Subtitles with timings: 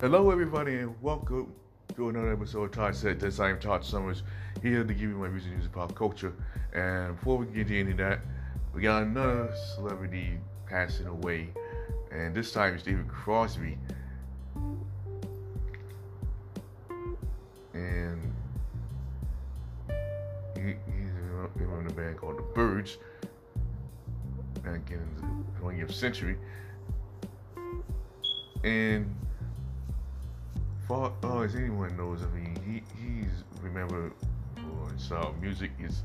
[0.00, 1.52] Hello, everybody, and welcome
[1.94, 3.38] to another episode of Todd Said This.
[3.38, 4.22] I am Todd Summers,
[4.62, 6.32] here to give you my on news and pop culture.
[6.72, 8.20] And before we get into that,
[8.72, 11.50] we got another celebrity passing away,
[12.10, 13.76] and this time it's David Crosby.
[17.74, 18.32] And
[20.56, 21.12] he, he's
[21.78, 22.96] in a band called The Byrds,
[24.64, 26.38] back in the 20th century.
[28.64, 29.14] And
[30.90, 34.12] far oh, as anyone knows, I mean, he he's remembered
[34.92, 36.02] his uh, music, his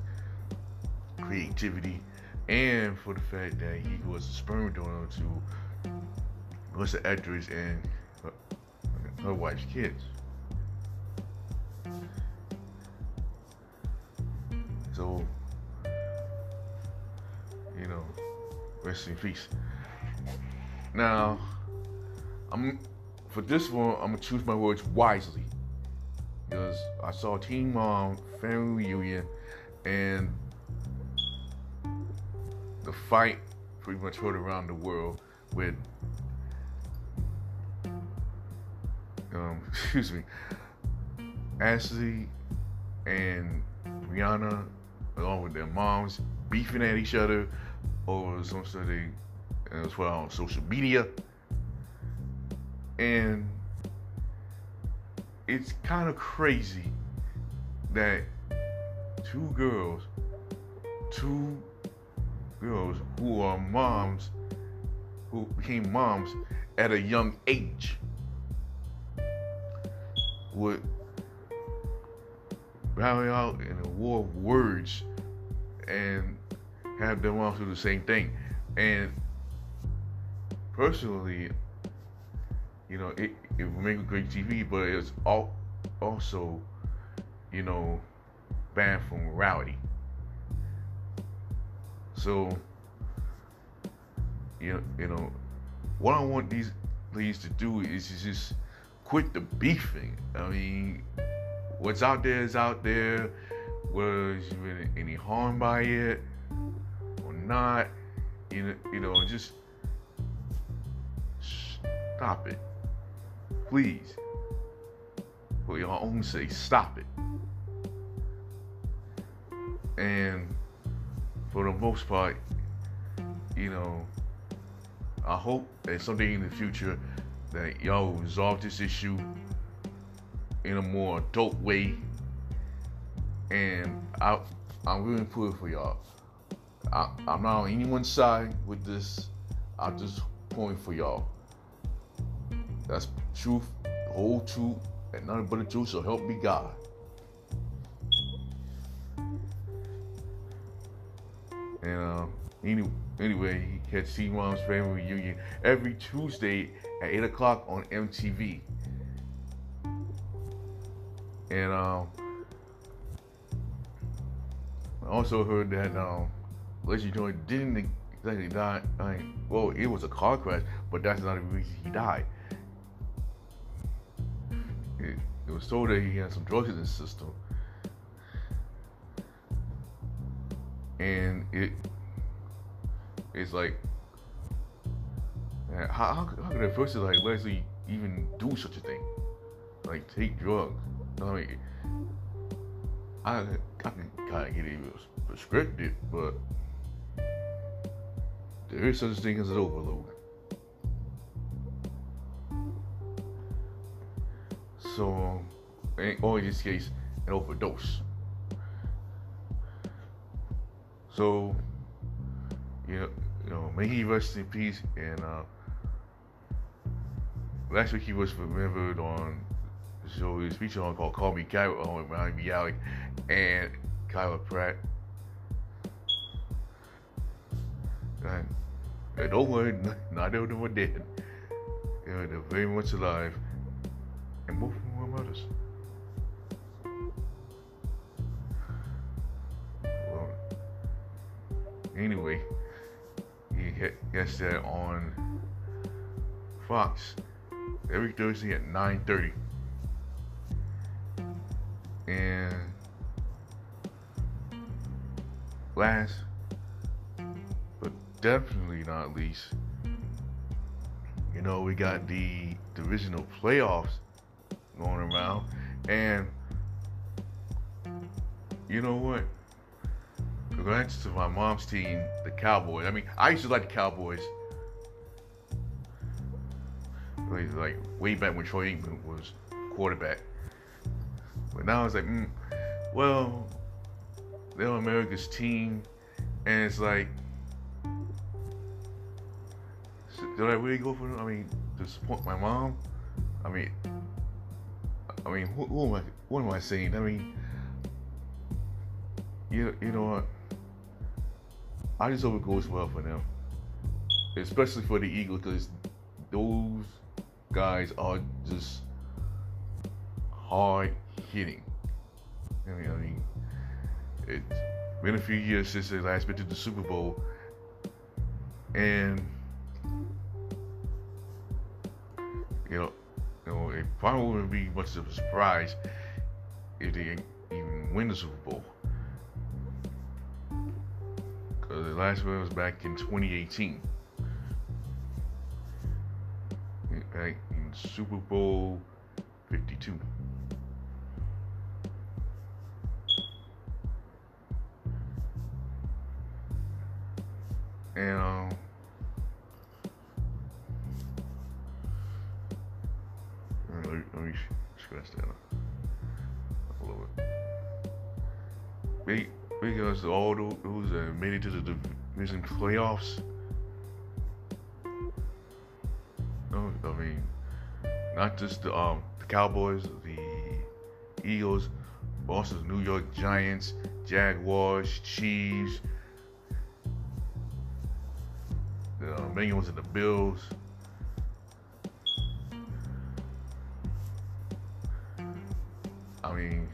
[1.19, 1.99] creativity,
[2.49, 5.89] and for the fact that he was a sperm donor to
[6.71, 7.81] Melissa Etheridge and
[8.21, 8.31] her,
[9.23, 10.03] her wife's kids.
[14.93, 15.25] So,
[17.81, 18.03] you know,
[18.83, 19.47] rest in peace.
[20.93, 21.39] Now,
[22.51, 22.77] I'm
[23.35, 25.43] for this one, I'm gonna choose my words wisely.
[26.49, 29.27] Because I saw Teen Mom family reunion
[29.83, 30.33] and
[32.85, 33.39] the fight
[33.81, 35.19] pretty much heard around the world
[35.53, 35.75] with
[39.33, 40.23] um, excuse me
[41.59, 42.29] Ashley
[43.05, 43.61] and
[44.09, 44.63] Briana
[45.17, 47.49] along with their moms beefing at each other
[48.07, 51.05] over some sort of as well on social media
[52.97, 53.47] and
[55.47, 56.91] it's kind of crazy
[57.93, 58.23] that
[59.31, 60.03] two girls,
[61.11, 61.57] two
[62.59, 64.31] girls who are moms,
[65.31, 66.29] who became moms
[66.77, 67.97] at a young age,
[70.53, 70.81] would
[72.95, 75.03] rally out in a war of words
[75.87, 76.37] and
[76.99, 78.31] have them all do the same thing.
[78.77, 79.11] And
[80.73, 81.49] personally,
[82.89, 85.53] you know, it, it will make a great TV, but it's all,
[86.01, 86.61] also,
[87.51, 87.99] you know,
[88.73, 89.77] banned from morality.
[92.15, 92.57] So,
[94.59, 95.31] you know, you know,
[95.99, 96.71] what I want these
[97.13, 98.53] ladies to do is just
[99.03, 100.17] quit the beefing.
[100.35, 101.03] I mean,
[101.79, 103.31] what's out there is out there.
[103.91, 106.21] Was you any harm by it
[107.25, 107.87] or not?
[108.51, 109.53] You know, you know, just
[112.17, 112.59] stop it.
[113.69, 114.15] Please,
[115.65, 117.05] for your own sake, stop it.
[119.97, 120.47] And
[121.51, 122.37] for the most part,
[123.55, 124.05] you know,
[125.25, 126.99] I hope that someday in the future
[127.51, 129.17] that y'all resolve this issue
[130.65, 131.95] in a more adult way.
[133.51, 134.39] And I,
[134.85, 135.97] I'm really pulling for y'all.
[136.91, 139.27] I, I'm not on anyone's side with this.
[139.79, 141.27] I'm just pulling for y'all.
[142.87, 143.67] That's truth,
[144.09, 144.77] whole truth,
[145.13, 146.71] and nothing but the truth, so help me God.
[151.81, 152.25] And uh,
[152.63, 152.83] any,
[153.19, 158.61] anyway, he catch Teen Mom's Family Reunion every Tuesday at 8 o'clock on MTV.
[161.51, 162.07] And um,
[165.03, 166.27] I also heard that um,
[166.83, 168.81] Leslie Jordan didn't exactly die.
[168.99, 172.25] I mean, well, it was a car crash, but that's not the reason he died.
[174.99, 175.17] It,
[175.47, 177.31] it was told that he had some drugs in his system.
[180.99, 181.71] And it
[183.33, 183.77] it's like
[185.89, 189.01] how, how, how could a person like Leslie even do such a thing?
[189.85, 190.79] Like take drugs.
[191.21, 191.59] I mean
[193.25, 194.79] I, I can kind of get it
[195.27, 196.35] prescripted, but
[198.69, 200.14] there is such a thing as an overload.
[204.95, 205.41] So,
[206.21, 206.89] or in this case,
[207.27, 207.99] an overdose.
[211.13, 211.53] So,
[212.87, 213.09] you know,
[213.43, 214.81] you know, may he rest in peace.
[214.95, 215.41] And uh,
[217.71, 219.41] last week he was remembered on
[220.07, 222.75] he was featured on called Call Me Kyra on Mayim Bialik
[223.29, 223.71] and
[224.07, 224.77] Kyla Pratt.
[228.23, 228.55] And,
[229.17, 229.75] and don't worry,
[230.13, 231.03] neither of them are dead.
[232.05, 233.33] They're very much alive.
[234.47, 234.71] And
[235.15, 235.43] mothers.
[239.83, 240.29] Well,
[241.97, 242.41] anyway,
[243.55, 245.41] he hit yesterday on
[246.67, 247.15] Fox
[247.93, 249.31] every Thursday at 9:30.
[252.07, 252.53] And
[255.75, 256.13] last
[257.79, 257.91] but
[258.21, 259.53] definitely not least,
[261.33, 263.99] you know, we got the divisional playoffs
[264.77, 265.47] going around,
[265.87, 266.27] and
[268.69, 269.23] you know what?
[270.51, 272.85] Congrats to my mom's team, the Cowboys.
[272.85, 274.21] I mean, I used to like the Cowboys.
[277.55, 279.33] Like way back when Troy Aikman was
[279.75, 280.19] quarterback.
[281.53, 282.29] But now it's like, mm,
[282.93, 283.47] well,
[284.55, 285.83] they're America's team,
[286.45, 287.07] and it's like,
[290.37, 291.19] did I really go for them?
[291.19, 292.77] I mean, to support my mom?
[293.43, 293.71] I mean,
[295.25, 296.01] I mean, who, who am I?
[296.29, 296.95] What am I saying?
[296.95, 297.33] I mean,
[299.49, 300.25] you you know what?
[301.99, 303.23] I just hope it goes well for them,
[304.37, 305.69] especially for the Eagles, because
[306.29, 306.85] those
[307.51, 308.81] guys are just
[310.31, 310.93] hard
[311.31, 311.61] hitting.
[312.67, 313.23] I mean, I mean,
[314.27, 314.59] it's
[315.01, 317.21] been a few years since they last been to the Super Bowl,
[318.73, 319.21] and
[322.69, 322.91] you know, you know,
[323.77, 325.75] it probably wouldn't be much of a surprise
[326.79, 327.15] if they
[327.51, 328.63] even win the Super Bowl.
[331.61, 333.81] Because the last one was back in 2018.
[337.13, 338.79] Back in Super Bowl
[339.49, 339.97] 52.
[347.95, 348.49] And um,
[355.05, 355.35] scratch that up
[356.81, 357.07] a little
[359.05, 359.27] bit.
[359.61, 361.75] Because all those that made it to the
[362.15, 363.21] division playoffs.
[366.51, 367.23] No, I mean,
[368.15, 370.17] not just the um the Cowboys, the
[371.23, 371.69] Eagles,
[372.27, 373.73] but New York Giants,
[374.05, 375.81] Jaguars, Chiefs.
[378.99, 380.39] The uh, Bengals and the Bills.
[386.35, 386.67] Mean,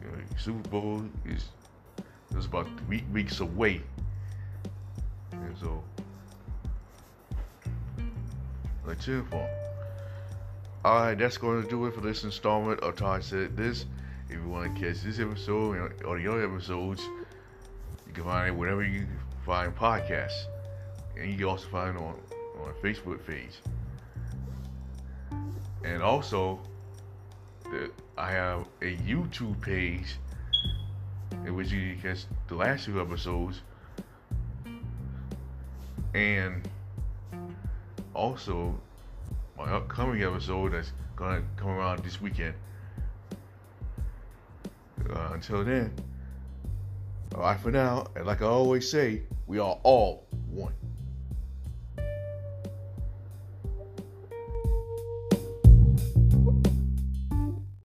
[0.00, 1.48] you know, Super Bowl is
[2.36, 3.82] is about three weeks away,
[5.32, 5.82] and so
[8.86, 9.48] let's cheer for.
[10.84, 13.86] All right, that's going to do it for this installment of Todd Said This.
[14.28, 17.02] If you want to catch this episode or the other episodes,
[18.06, 19.06] you can find it wherever you
[19.44, 20.46] find podcasts.
[21.16, 22.16] And you can also find it on,
[22.60, 23.52] on Facebook page.
[25.84, 26.60] And also,
[28.16, 30.16] I have a YouTube page
[31.44, 33.62] in which you can catch the last two episodes.
[36.14, 36.68] And
[38.14, 38.78] also,
[39.56, 42.54] my upcoming episode that's gonna come around this weekend.
[45.10, 45.92] Uh, until then,
[47.34, 50.74] all right for now, and like I always say, we are all one.